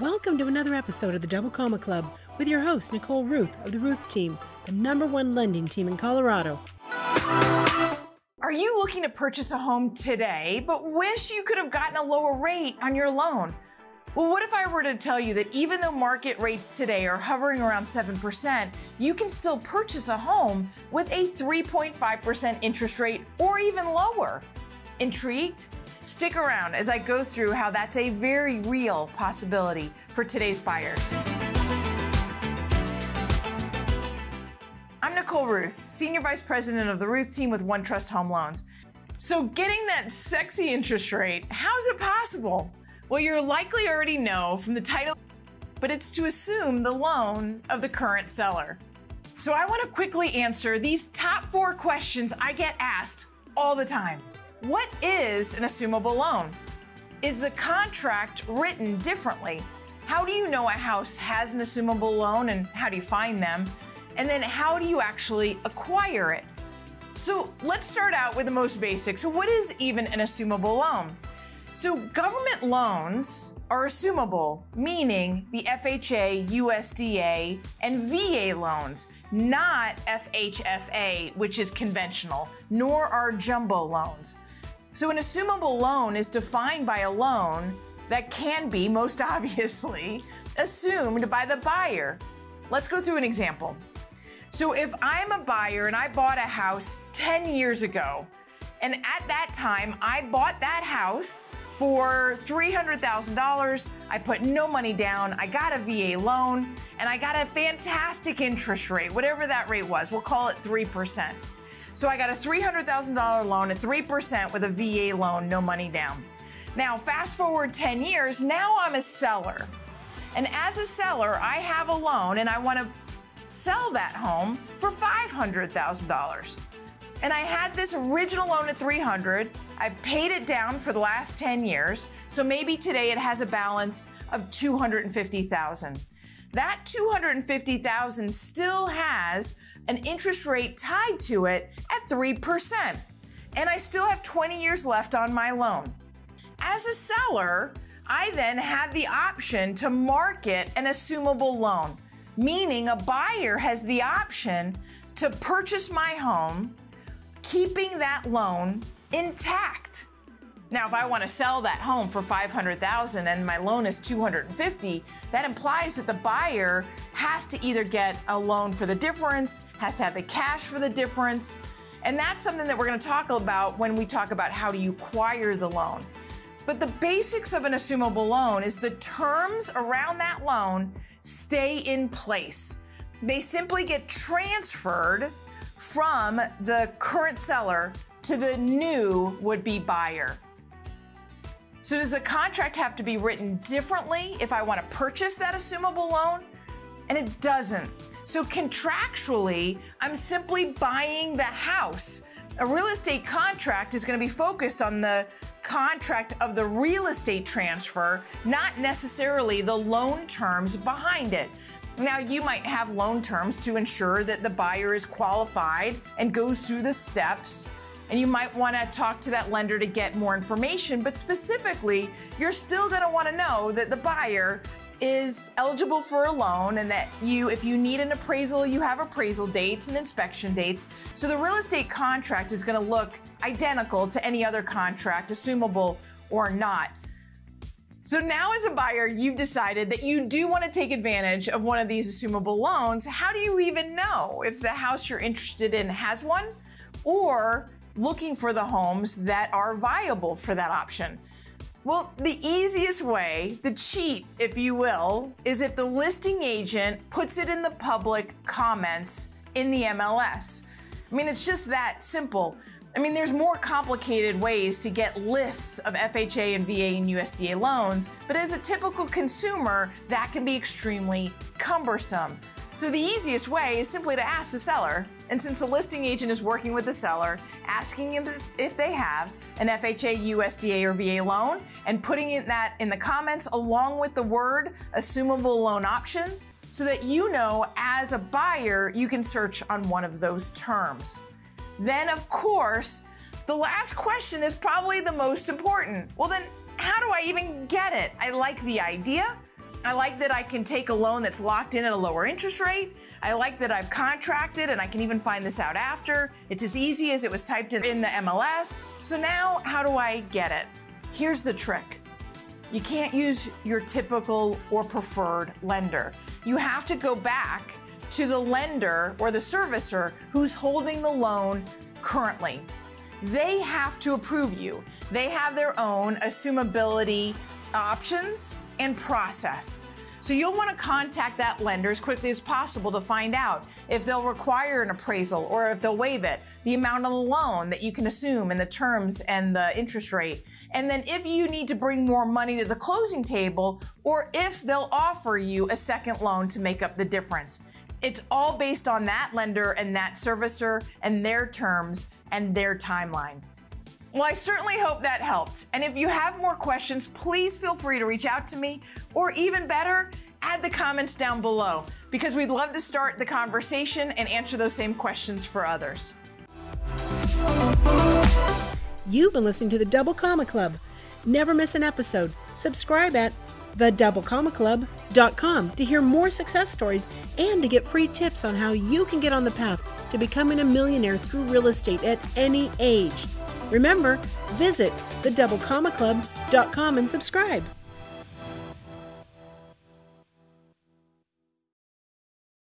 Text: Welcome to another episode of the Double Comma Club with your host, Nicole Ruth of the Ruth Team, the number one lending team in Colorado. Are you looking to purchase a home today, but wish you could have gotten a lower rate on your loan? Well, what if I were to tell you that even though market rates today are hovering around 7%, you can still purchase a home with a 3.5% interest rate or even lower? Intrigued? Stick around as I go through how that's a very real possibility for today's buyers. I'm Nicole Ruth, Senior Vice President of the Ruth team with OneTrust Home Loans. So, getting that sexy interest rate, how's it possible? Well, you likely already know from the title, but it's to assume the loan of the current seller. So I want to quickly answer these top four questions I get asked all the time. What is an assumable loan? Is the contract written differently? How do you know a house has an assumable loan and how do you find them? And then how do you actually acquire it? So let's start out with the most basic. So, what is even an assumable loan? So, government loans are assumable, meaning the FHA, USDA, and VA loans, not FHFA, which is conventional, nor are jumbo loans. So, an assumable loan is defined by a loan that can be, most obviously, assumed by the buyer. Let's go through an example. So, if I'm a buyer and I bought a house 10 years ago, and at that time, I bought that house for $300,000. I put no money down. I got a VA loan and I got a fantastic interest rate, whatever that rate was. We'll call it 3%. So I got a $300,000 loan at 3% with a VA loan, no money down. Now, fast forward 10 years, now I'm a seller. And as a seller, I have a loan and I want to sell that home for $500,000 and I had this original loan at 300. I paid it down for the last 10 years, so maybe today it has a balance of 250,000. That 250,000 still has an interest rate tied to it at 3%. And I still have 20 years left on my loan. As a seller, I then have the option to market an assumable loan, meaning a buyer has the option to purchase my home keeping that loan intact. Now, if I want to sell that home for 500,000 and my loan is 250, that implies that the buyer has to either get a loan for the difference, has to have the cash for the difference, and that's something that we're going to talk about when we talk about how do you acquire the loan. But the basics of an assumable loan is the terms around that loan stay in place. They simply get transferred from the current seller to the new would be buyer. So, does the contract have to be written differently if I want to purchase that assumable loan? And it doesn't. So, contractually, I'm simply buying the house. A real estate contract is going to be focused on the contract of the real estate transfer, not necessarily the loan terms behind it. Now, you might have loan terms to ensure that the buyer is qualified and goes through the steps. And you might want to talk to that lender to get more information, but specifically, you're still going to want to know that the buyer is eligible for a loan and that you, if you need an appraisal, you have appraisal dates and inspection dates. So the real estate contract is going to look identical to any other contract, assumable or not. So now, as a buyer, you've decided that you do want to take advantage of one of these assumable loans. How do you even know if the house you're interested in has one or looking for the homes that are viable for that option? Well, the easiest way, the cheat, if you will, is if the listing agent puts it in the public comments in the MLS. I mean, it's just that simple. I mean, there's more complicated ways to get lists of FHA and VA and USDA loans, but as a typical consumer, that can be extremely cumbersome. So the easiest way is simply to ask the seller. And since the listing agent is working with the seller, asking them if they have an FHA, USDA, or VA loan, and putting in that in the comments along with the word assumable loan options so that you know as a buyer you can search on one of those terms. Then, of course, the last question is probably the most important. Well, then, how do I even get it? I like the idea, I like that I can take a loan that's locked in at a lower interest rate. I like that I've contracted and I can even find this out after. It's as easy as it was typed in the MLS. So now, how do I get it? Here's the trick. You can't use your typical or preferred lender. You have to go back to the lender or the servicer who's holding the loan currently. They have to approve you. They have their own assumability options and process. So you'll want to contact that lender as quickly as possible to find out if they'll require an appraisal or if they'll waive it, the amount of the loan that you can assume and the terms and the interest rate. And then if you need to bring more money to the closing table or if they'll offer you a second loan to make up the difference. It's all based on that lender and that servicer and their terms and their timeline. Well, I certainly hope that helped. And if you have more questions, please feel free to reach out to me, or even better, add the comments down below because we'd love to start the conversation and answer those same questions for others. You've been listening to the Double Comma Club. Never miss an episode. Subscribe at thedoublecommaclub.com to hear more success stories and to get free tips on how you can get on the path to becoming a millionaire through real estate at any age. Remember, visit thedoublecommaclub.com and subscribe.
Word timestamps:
Welcome 0.00 0.38
to 0.38 0.46
another 0.46 0.74
episode 0.74 1.14
of 1.14 1.20
the 1.20 1.26
Double 1.26 1.50
Comma 1.50 1.76
Club 1.76 2.10
with 2.38 2.48
your 2.48 2.62
host, 2.62 2.90
Nicole 2.90 3.22
Ruth 3.22 3.54
of 3.66 3.72
the 3.72 3.78
Ruth 3.78 4.08
Team, 4.08 4.38
the 4.64 4.72
number 4.72 5.04
one 5.04 5.34
lending 5.34 5.68
team 5.68 5.88
in 5.88 5.98
Colorado. 5.98 6.58
Are 8.40 8.50
you 8.50 8.78
looking 8.78 9.02
to 9.02 9.10
purchase 9.10 9.50
a 9.50 9.58
home 9.58 9.94
today, 9.94 10.64
but 10.66 10.90
wish 10.90 11.30
you 11.30 11.42
could 11.42 11.58
have 11.58 11.70
gotten 11.70 11.98
a 11.98 12.02
lower 12.02 12.34
rate 12.34 12.76
on 12.80 12.94
your 12.94 13.10
loan? 13.10 13.54
Well, 14.14 14.30
what 14.30 14.42
if 14.42 14.54
I 14.54 14.66
were 14.66 14.82
to 14.84 14.96
tell 14.96 15.20
you 15.20 15.34
that 15.34 15.54
even 15.54 15.82
though 15.82 15.92
market 15.92 16.38
rates 16.38 16.70
today 16.70 17.06
are 17.06 17.18
hovering 17.18 17.60
around 17.60 17.82
7%, 17.82 18.70
you 18.98 19.12
can 19.12 19.28
still 19.28 19.58
purchase 19.58 20.08
a 20.08 20.16
home 20.16 20.70
with 20.90 21.12
a 21.12 21.28
3.5% 21.28 22.58
interest 22.62 23.00
rate 23.00 23.20
or 23.36 23.58
even 23.58 23.84
lower? 23.84 24.40
Intrigued? 24.98 25.68
Stick 26.04 26.36
around 26.36 26.74
as 26.74 26.88
I 26.88 26.98
go 26.98 27.22
through 27.22 27.52
how 27.52 27.70
that's 27.70 27.98
a 27.98 28.08
very 28.08 28.60
real 28.60 29.10
possibility 29.14 29.92
for 30.08 30.24
today's 30.24 30.58
buyers. 30.58 31.14
I'm 35.02 35.14
Nicole 35.14 35.46
Ruth, 35.46 35.90
Senior 35.90 36.22
Vice 36.22 36.40
President 36.40 36.88
of 36.88 36.98
the 36.98 37.06
Ruth 37.06 37.30
team 37.30 37.50
with 37.50 37.66
OneTrust 37.66 38.08
Home 38.10 38.30
Loans. 38.30 38.64
So, 39.18 39.42
getting 39.42 39.84
that 39.86 40.10
sexy 40.10 40.72
interest 40.72 41.12
rate, 41.12 41.44
how's 41.50 41.86
it 41.88 41.98
possible? 41.98 42.72
Well, 43.10 43.20
you 43.20 43.38
likely 43.42 43.86
already 43.86 44.16
know 44.16 44.56
from 44.56 44.72
the 44.72 44.80
title, 44.80 45.16
but 45.80 45.90
it's 45.90 46.10
to 46.12 46.24
assume 46.24 46.82
the 46.82 46.90
loan 46.90 47.60
of 47.68 47.82
the 47.82 47.88
current 47.88 48.30
seller. 48.30 48.78
So 49.36 49.52
I 49.52 49.66
want 49.66 49.82
to 49.82 49.88
quickly 49.88 50.32
answer 50.34 50.78
these 50.78 51.06
top 51.06 51.46
four 51.46 51.74
questions 51.74 52.32
I 52.40 52.52
get 52.52 52.74
asked 52.78 53.26
all 53.56 53.74
the 53.74 53.84
time. 53.84 54.20
What 54.62 54.90
is 55.00 55.56
an 55.56 55.64
assumable 55.64 56.14
loan? 56.14 56.50
Is 57.22 57.40
the 57.40 57.50
contract 57.52 58.44
written 58.46 58.98
differently? 58.98 59.62
How 60.04 60.22
do 60.22 60.32
you 60.32 60.48
know 60.48 60.68
a 60.68 60.72
house 60.72 61.16
has 61.16 61.54
an 61.54 61.60
assumable 61.60 62.14
loan 62.14 62.50
and 62.50 62.66
how 62.66 62.90
do 62.90 62.96
you 62.96 63.02
find 63.02 63.42
them? 63.42 63.64
And 64.16 64.28
then 64.28 64.42
how 64.42 64.78
do 64.78 64.86
you 64.86 65.00
actually 65.00 65.58
acquire 65.64 66.32
it? 66.32 66.44
So 67.14 67.50
let's 67.62 67.86
start 67.86 68.12
out 68.12 68.36
with 68.36 68.44
the 68.44 68.52
most 68.52 68.82
basic. 68.82 69.16
So, 69.16 69.30
what 69.30 69.48
is 69.48 69.74
even 69.78 70.06
an 70.08 70.18
assumable 70.20 70.78
loan? 70.78 71.16
So, 71.72 71.96
government 72.08 72.62
loans 72.62 73.54
are 73.70 73.86
assumable, 73.86 74.62
meaning 74.74 75.46
the 75.52 75.62
FHA, 75.62 76.48
USDA, 76.48 77.64
and 77.80 78.10
VA 78.10 78.58
loans, 78.58 79.08
not 79.32 79.96
FHFA, 80.06 81.34
which 81.36 81.58
is 81.58 81.70
conventional, 81.70 82.48
nor 82.68 83.06
are 83.06 83.32
jumbo 83.32 83.84
loans. 83.84 84.36
So, 84.92 85.10
an 85.10 85.18
assumable 85.18 85.80
loan 85.80 86.16
is 86.16 86.28
defined 86.28 86.84
by 86.84 87.00
a 87.00 87.10
loan 87.10 87.74
that 88.08 88.30
can 88.30 88.68
be, 88.68 88.88
most 88.88 89.22
obviously, 89.22 90.24
assumed 90.56 91.30
by 91.30 91.46
the 91.46 91.56
buyer. 91.58 92.18
Let's 92.70 92.88
go 92.88 93.00
through 93.00 93.16
an 93.16 93.24
example. 93.24 93.76
So, 94.50 94.72
if 94.72 94.92
I'm 95.00 95.30
a 95.30 95.38
buyer 95.44 95.86
and 95.86 95.94
I 95.94 96.08
bought 96.08 96.38
a 96.38 96.42
house 96.42 97.00
10 97.12 97.46
years 97.54 97.82
ago, 97.82 98.26
and 98.82 98.94
at 98.94 99.28
that 99.28 99.52
time, 99.54 99.94
I 100.00 100.22
bought 100.22 100.58
that 100.60 100.82
house 100.82 101.50
for 101.68 102.32
$300,000. 102.36 103.88
I 104.08 104.18
put 104.18 104.40
no 104.40 104.66
money 104.66 104.94
down. 104.94 105.34
I 105.34 105.46
got 105.46 105.74
a 105.74 105.78
VA 105.78 106.18
loan 106.18 106.74
and 106.98 107.06
I 107.06 107.18
got 107.18 107.36
a 107.36 107.44
fantastic 107.50 108.40
interest 108.40 108.90
rate, 108.90 109.12
whatever 109.12 109.46
that 109.46 109.68
rate 109.68 109.86
was. 109.86 110.10
We'll 110.10 110.22
call 110.22 110.48
it 110.48 110.56
3%. 110.62 111.34
So 111.94 112.08
I 112.08 112.16
got 112.16 112.30
a 112.30 112.32
$300,000 112.32 113.46
loan 113.46 113.70
at 113.70 113.78
3% 113.78 114.52
with 114.52 114.64
a 114.64 114.68
VA 114.68 115.16
loan, 115.16 115.48
no 115.48 115.60
money 115.60 115.90
down. 115.90 116.24
Now, 116.76 116.96
fast 116.96 117.36
forward 117.36 117.72
10 117.72 118.02
years, 118.02 118.42
now 118.42 118.76
I'm 118.80 118.94
a 118.94 119.02
seller. 119.02 119.66
And 120.36 120.48
as 120.52 120.78
a 120.78 120.84
seller, 120.84 121.38
I 121.42 121.56
have 121.56 121.88
a 121.88 121.94
loan 121.94 122.38
and 122.38 122.48
I 122.48 122.58
want 122.58 122.78
to 122.78 122.88
sell 123.48 123.90
that 123.92 124.14
home 124.14 124.56
for 124.78 124.90
$500,000 124.90 126.56
and 127.22 127.32
I 127.32 127.40
had 127.40 127.74
this 127.74 127.94
original 127.94 128.48
loan 128.48 128.68
at 128.68 128.78
300. 128.78 129.50
I 129.78 129.90
paid 130.02 130.30
it 130.30 130.46
down 130.46 130.78
for 130.78 130.92
the 130.92 130.98
last 130.98 131.36
10 131.36 131.64
years, 131.64 132.06
so 132.26 132.42
maybe 132.42 132.76
today 132.76 133.10
it 133.10 133.18
has 133.18 133.40
a 133.40 133.46
balance 133.46 134.08
of 134.32 134.50
250,000. 134.50 136.00
That 136.52 136.80
250,000 136.84 138.32
still 138.32 138.86
has 138.86 139.54
an 139.88 139.98
interest 139.98 140.46
rate 140.46 140.76
tied 140.76 141.20
to 141.20 141.46
it 141.46 141.70
at 141.90 142.08
3%. 142.08 142.96
And 143.56 143.68
I 143.68 143.76
still 143.76 144.06
have 144.06 144.22
20 144.22 144.62
years 144.62 144.86
left 144.86 145.14
on 145.14 145.32
my 145.32 145.50
loan. 145.50 145.92
As 146.58 146.86
a 146.86 146.92
seller, 146.92 147.74
I 148.06 148.30
then 148.32 148.58
have 148.58 148.92
the 148.92 149.06
option 149.06 149.74
to 149.76 149.90
market 149.90 150.70
an 150.76 150.86
assumable 150.86 151.56
loan, 151.58 151.96
meaning 152.36 152.88
a 152.88 152.96
buyer 152.96 153.56
has 153.56 153.84
the 153.84 154.02
option 154.02 154.76
to 155.16 155.30
purchase 155.30 155.90
my 155.90 156.14
home 156.14 156.74
keeping 157.42 157.98
that 157.98 158.22
loan 158.26 158.82
intact. 159.12 160.06
Now, 160.72 160.86
if 160.86 160.94
I 160.94 161.04
want 161.04 161.22
to 161.22 161.28
sell 161.28 161.60
that 161.62 161.80
home 161.80 162.08
for 162.08 162.22
500,000 162.22 163.26
and 163.26 163.44
my 163.44 163.56
loan 163.56 163.86
is 163.86 163.98
250, 163.98 165.04
that 165.32 165.44
implies 165.44 165.96
that 165.96 166.06
the 166.06 166.14
buyer 166.14 166.84
has 167.12 167.44
to 167.48 167.64
either 167.64 167.82
get 167.82 168.16
a 168.28 168.38
loan 168.38 168.72
for 168.72 168.86
the 168.86 168.94
difference, 168.94 169.64
has 169.78 169.96
to 169.96 170.04
have 170.04 170.14
the 170.14 170.22
cash 170.22 170.62
for 170.62 170.78
the 170.78 170.88
difference, 170.88 171.58
and 172.04 172.16
that's 172.16 172.40
something 172.40 172.68
that 172.68 172.78
we're 172.78 172.86
going 172.86 173.00
to 173.00 173.06
talk 173.06 173.30
about 173.30 173.80
when 173.80 173.96
we 173.96 174.06
talk 174.06 174.30
about 174.30 174.52
how 174.52 174.70
do 174.70 174.78
you 174.78 174.92
acquire 174.92 175.56
the 175.56 175.68
loan. 175.68 176.06
But 176.66 176.78
the 176.78 176.86
basics 176.86 177.52
of 177.52 177.64
an 177.64 177.72
assumable 177.72 178.28
loan 178.28 178.62
is 178.62 178.78
the 178.78 178.90
terms 178.90 179.72
around 179.74 180.18
that 180.18 180.44
loan 180.44 180.92
stay 181.22 181.78
in 181.78 182.08
place. 182.08 182.76
They 183.22 183.40
simply 183.40 183.82
get 183.82 184.06
transferred 184.06 185.32
from 185.76 186.40
the 186.60 186.92
current 187.00 187.40
seller 187.40 187.92
to 188.22 188.36
the 188.36 188.56
new 188.56 189.36
would 189.40 189.64
be 189.64 189.80
buyer. 189.80 190.38
So, 191.90 191.98
does 191.98 192.12
the 192.12 192.20
contract 192.20 192.76
have 192.76 192.94
to 192.94 193.02
be 193.02 193.16
written 193.16 193.56
differently 193.64 194.36
if 194.40 194.52
I 194.52 194.62
want 194.62 194.80
to 194.80 194.96
purchase 194.96 195.36
that 195.38 195.54
assumable 195.54 196.08
loan? 196.08 196.44
And 197.08 197.18
it 197.18 197.40
doesn't. 197.40 197.90
So, 198.24 198.44
contractually, 198.44 199.76
I'm 200.00 200.14
simply 200.14 200.66
buying 200.78 201.36
the 201.36 201.42
house. 201.42 202.22
A 202.58 202.64
real 202.64 202.86
estate 202.86 203.26
contract 203.26 203.94
is 203.94 204.04
going 204.04 204.16
to 204.16 204.24
be 204.24 204.30
focused 204.30 204.82
on 204.82 205.00
the 205.00 205.26
contract 205.64 206.34
of 206.40 206.54
the 206.54 206.64
real 206.64 207.08
estate 207.08 207.44
transfer, 207.44 208.22
not 208.44 208.78
necessarily 208.78 209.60
the 209.60 209.76
loan 209.76 210.28
terms 210.28 210.76
behind 210.76 211.34
it. 211.34 211.50
Now, 211.98 212.18
you 212.20 212.40
might 212.40 212.64
have 212.64 212.90
loan 212.90 213.20
terms 213.20 213.58
to 213.64 213.74
ensure 213.74 214.22
that 214.22 214.44
the 214.44 214.50
buyer 214.50 214.94
is 214.94 215.04
qualified 215.04 215.96
and 216.18 216.32
goes 216.32 216.64
through 216.64 216.82
the 216.82 216.92
steps. 216.92 217.66
And 218.10 218.18
you 218.18 218.26
might 218.26 218.54
want 218.56 218.74
to 218.74 218.86
talk 218.90 219.20
to 219.22 219.30
that 219.30 219.50
lender 219.50 219.78
to 219.78 219.86
get 219.86 220.16
more 220.16 220.34
information, 220.34 221.00
but 221.00 221.16
specifically, 221.16 222.10
you're 222.38 222.52
still 222.52 222.88
going 222.88 223.02
to 223.02 223.08
want 223.08 223.28
to 223.28 223.36
know 223.36 223.70
that 223.70 223.88
the 223.88 223.96
buyer 223.96 224.62
is 225.00 225.52
eligible 225.56 226.02
for 226.02 226.26
a 226.26 226.32
loan 226.32 226.78
and 226.78 226.90
that 226.90 227.08
you, 227.22 227.48
if 227.48 227.64
you 227.64 227.78
need 227.78 228.00
an 228.00 228.12
appraisal, 228.12 228.66
you 228.66 228.80
have 228.80 229.00
appraisal 229.00 229.46
dates 229.46 229.88
and 229.88 229.96
inspection 229.96 230.54
dates. 230.54 230.86
So 231.14 231.28
the 231.28 231.36
real 231.36 231.54
estate 231.54 231.88
contract 231.88 232.52
is 232.52 232.62
going 232.64 232.78
to 232.78 232.84
look 232.84 233.18
identical 233.42 234.08
to 234.08 234.24
any 234.26 234.44
other 234.44 234.62
contract, 234.62 235.30
assumable 235.30 235.96
or 236.30 236.50
not. 236.50 236.90
So 238.02 238.18
now, 238.18 238.52
as 238.54 238.64
a 238.64 238.70
buyer, 238.70 239.06
you've 239.06 239.36
decided 239.36 239.88
that 239.90 240.02
you 240.02 240.26
do 240.26 240.48
want 240.48 240.64
to 240.64 240.70
take 240.70 240.90
advantage 240.90 241.48
of 241.48 241.62
one 241.62 241.78
of 241.78 241.86
these 241.86 242.10
assumable 242.10 242.58
loans. 242.58 243.06
How 243.06 243.32
do 243.32 243.38
you 243.38 243.60
even 243.60 243.94
know 243.94 244.42
if 244.44 244.60
the 244.60 244.70
house 244.70 245.08
you're 245.08 245.20
interested 245.20 245.74
in 245.74 245.88
has 245.88 246.24
one 246.24 246.48
or 247.04 247.70
looking 248.00 248.34
for 248.34 248.52
the 248.52 248.64
homes 248.64 249.16
that 249.16 249.50
are 249.52 249.74
viable 249.74 250.34
for 250.34 250.54
that 250.54 250.70
option? 250.70 251.18
Well, 251.84 252.12
the 252.18 252.38
easiest 252.46 253.02
way, 253.02 253.58
the 253.62 253.72
cheat, 253.72 254.26
if 254.38 254.56
you 254.56 254.74
will, 254.74 255.32
is 255.44 255.60
if 255.60 255.76
the 255.76 255.84
listing 255.84 256.42
agent 256.42 256.98
puts 257.10 257.38
it 257.38 257.48
in 257.48 257.62
the 257.62 257.70
public 257.72 258.34
comments 258.44 259.30
in 259.54 259.70
the 259.70 259.82
MLS. 259.82 260.64
I 261.10 261.14
mean, 261.14 261.26
it's 261.26 261.44
just 261.44 261.68
that 261.68 262.02
simple. 262.02 262.56
I 262.96 262.98
mean, 262.98 263.14
there's 263.14 263.32
more 263.32 263.56
complicated 263.56 264.40
ways 264.40 264.78
to 264.80 264.90
get 264.90 265.20
lists 265.20 265.78
of 265.80 265.94
FHA 265.94 266.54
and 266.56 266.66
VA 266.66 266.96
and 266.98 267.08
USDA 267.08 267.58
loans, 267.58 268.10
but 268.26 268.36
as 268.36 268.52
a 268.52 268.58
typical 268.58 269.06
consumer, 269.06 269.90
that 270.08 270.30
can 270.32 270.44
be 270.44 270.56
extremely 270.56 271.32
cumbersome. 271.58 272.38
So 272.74 272.90
the 272.90 272.98
easiest 272.98 273.48
way 273.48 273.80
is 273.80 273.88
simply 273.88 274.16
to 274.16 274.26
ask 274.26 274.52
the 274.52 274.58
seller. 274.58 275.06
And 275.30 275.40
since 275.40 275.60
the 275.60 275.66
listing 275.66 276.04
agent 276.04 276.30
is 276.32 276.42
working 276.42 276.74
with 276.74 276.84
the 276.84 276.92
seller, 276.92 277.38
asking 277.64 278.12
them 278.12 278.34
if 278.58 278.76
they 278.76 278.92
have 278.92 279.32
an 279.60 279.68
FHA, 279.68 280.18
USDA, 280.34 280.82
or 280.82 280.92
VA 280.92 281.24
loan, 281.24 281.60
and 281.86 282.02
putting 282.02 282.30
in 282.30 282.44
that 282.46 282.74
in 282.80 282.88
the 282.88 282.96
comments 282.96 283.46
along 283.52 284.00
with 284.00 284.14
the 284.14 284.22
word 284.22 284.74
assumable 284.96 285.62
loan 285.62 285.84
options 285.84 286.46
so 286.72 286.84
that 286.84 287.04
you 287.04 287.30
know 287.30 287.64
as 287.76 288.12
a 288.12 288.18
buyer 288.18 288.90
you 288.94 289.08
can 289.08 289.22
search 289.22 289.62
on 289.70 289.88
one 289.88 290.04
of 290.04 290.18
those 290.18 290.50
terms. 290.50 291.22
Then, 291.78 292.08
of 292.08 292.28
course, 292.28 293.02
the 293.46 293.54
last 293.56 293.94
question 293.94 294.42
is 294.42 294.54
probably 294.54 295.00
the 295.00 295.12
most 295.12 295.48
important. 295.48 296.10
Well, 296.16 296.28
then, 296.28 296.42
how 296.76 297.00
do 297.00 297.10
I 297.12 297.22
even 297.26 297.66
get 297.66 297.92
it? 297.92 298.12
I 298.20 298.30
like 298.30 298.60
the 298.62 298.80
idea, 298.80 299.36
I 299.82 299.92
like 299.94 300.18
that 300.18 300.32
I 300.32 300.42
can 300.42 300.62
take 300.62 300.90
a 300.90 300.94
loan 300.94 301.22
that's 301.22 301.40
locked 301.40 301.74
in 301.74 301.86
at 301.86 301.92
a 301.92 301.96
lower 301.96 302.26
interest 302.26 302.60
rate. 302.60 302.94
I 303.22 303.32
like 303.32 303.58
that 303.60 303.72
I've 303.72 303.88
contracted 303.88 304.68
and 304.68 304.78
I 304.78 304.86
can 304.86 305.00
even 305.00 305.18
find 305.18 305.44
this 305.44 305.58
out 305.58 305.74
after. 305.74 306.32
It's 306.50 306.62
as 306.62 306.76
easy 306.76 307.12
as 307.12 307.24
it 307.24 307.30
was 307.30 307.42
typed 307.42 307.72
in 307.72 308.02
the 308.02 308.08
MLS. 308.08 309.02
So 309.02 309.18
now, 309.18 309.62
how 309.64 309.82
do 309.82 309.96
I 309.96 310.20
get 310.32 310.52
it? 310.52 310.66
Here's 311.12 311.42
the 311.42 311.54
trick. 311.54 312.02
You 312.70 312.80
can't 312.80 313.14
use 313.14 313.50
your 313.64 313.80
typical 313.80 314.58
or 314.70 314.84
preferred 314.84 315.52
lender. 315.62 316.12
You 316.44 316.58
have 316.58 316.84
to 316.86 316.94
go 316.94 317.16
back 317.16 317.72
to 318.10 318.26
the 318.26 318.38
lender 318.38 319.16
or 319.18 319.30
the 319.30 319.38
servicer 319.38 320.12
who's 320.30 320.52
holding 320.52 321.00
the 321.00 321.10
loan 321.10 321.64
currently. 322.02 322.60
They 323.22 323.60
have 323.60 323.98
to 324.00 324.12
approve 324.12 324.58
you. 324.58 324.84
They 325.10 325.30
have 325.30 325.54
their 325.56 325.78
own 325.80 326.16
assumability 326.16 327.34
options 327.74 328.58
and 328.78 328.96
process. 328.96 329.84
So 330.22 330.34
you'll 330.34 330.52
want 330.52 330.68
to 330.68 330.76
contact 330.76 331.38
that 331.38 331.60
lender 331.60 331.90
as 331.90 331.98
quickly 331.98 332.28
as 332.28 332.40
possible 332.40 332.92
to 332.92 333.00
find 333.00 333.34
out 333.34 333.64
if 333.88 334.04
they'll 334.04 334.22
require 334.22 334.82
an 334.82 334.90
appraisal 334.90 335.44
or 335.50 335.70
if 335.70 335.80
they'll 335.80 335.96
waive 335.96 336.24
it, 336.24 336.40
the 336.64 336.74
amount 336.74 337.06
of 337.06 337.10
the 337.10 337.16
loan 337.16 337.70
that 337.70 337.82
you 337.82 337.90
can 337.90 338.06
assume 338.06 338.50
and 338.50 338.60
the 338.60 338.66
terms 338.66 339.22
and 339.22 339.56
the 339.56 339.76
interest 339.78 340.12
rate. 340.12 340.44
And 340.72 340.90
then 340.90 341.04
if 341.06 341.24
you 341.24 341.48
need 341.48 341.68
to 341.68 341.74
bring 341.74 342.04
more 342.04 342.26
money 342.26 342.58
to 342.58 342.66
the 342.66 342.74
closing 342.74 343.24
table 343.24 343.82
or 344.04 344.28
if 344.34 344.62
they'll 344.62 344.90
offer 344.92 345.38
you 345.38 345.70
a 345.70 345.76
second 345.76 346.20
loan 346.20 346.48
to 346.48 346.60
make 346.60 346.82
up 346.82 346.98
the 346.98 347.04
difference. 347.04 347.62
It's 348.02 348.22
all 348.30 348.58
based 348.58 348.88
on 348.88 349.06
that 349.06 349.30
lender 349.32 349.72
and 349.72 349.96
that 349.96 350.14
servicer 350.14 350.82
and 351.02 351.24
their 351.24 351.46
terms 351.46 352.08
and 352.30 352.54
their 352.54 352.76
timeline. 352.76 353.40
Well, 354.12 354.24
I 354.24 354.32
certainly 354.32 354.74
hope 354.78 355.02
that 355.02 355.20
helped. 355.20 355.66
And 355.72 355.84
if 355.84 355.96
you 355.96 356.08
have 356.08 356.36
more 356.38 356.54
questions, 356.54 357.06
please 357.06 357.56
feel 357.56 357.76
free 357.76 358.00
to 358.00 358.06
reach 358.06 358.26
out 358.26 358.44
to 358.48 358.56
me, 358.56 358.82
or 359.14 359.30
even 359.32 359.68
better, 359.68 360.10
add 360.42 360.62
the 360.62 360.70
comments 360.70 361.14
down 361.14 361.40
below 361.40 361.84
because 362.10 362.34
we'd 362.34 362.48
love 362.50 362.72
to 362.72 362.80
start 362.80 363.18
the 363.18 363.24
conversation 363.24 364.10
and 364.12 364.28
answer 364.28 364.56
those 364.56 364.72
same 364.72 364.94
questions 364.94 365.46
for 365.46 365.64
others. 365.64 366.14
You've 369.06 369.32
been 369.32 369.44
listening 369.44 369.70
to 369.70 369.78
the 369.78 369.84
Double 369.84 370.14
Comma 370.14 370.44
Club. 370.44 370.74
Never 371.24 371.54
miss 371.54 371.76
an 371.76 371.84
episode. 371.84 372.32
Subscribe 372.56 373.14
at 373.14 373.32
thedoublecommaclub.com 373.76 375.70
to 375.70 375.84
hear 375.84 376.02
more 376.02 376.30
success 376.30 376.70
stories 376.70 377.06
and 377.38 377.62
to 377.62 377.68
get 377.68 377.84
free 377.84 378.08
tips 378.08 378.44
on 378.44 378.56
how 378.56 378.72
you 378.72 379.04
can 379.04 379.20
get 379.20 379.32
on 379.32 379.44
the 379.44 379.52
path 379.52 379.80
to 380.10 380.18
becoming 380.18 380.58
a 380.58 380.64
millionaire 380.64 381.16
through 381.16 381.42
real 381.44 381.68
estate 381.68 382.02
at 382.02 382.18
any 382.36 382.70
age. 382.80 383.26
Remember, 383.70 384.16
visit 384.54 384.92
thedoublecommaclub.com 385.22 386.98
and 386.98 387.10
subscribe. 387.10 387.64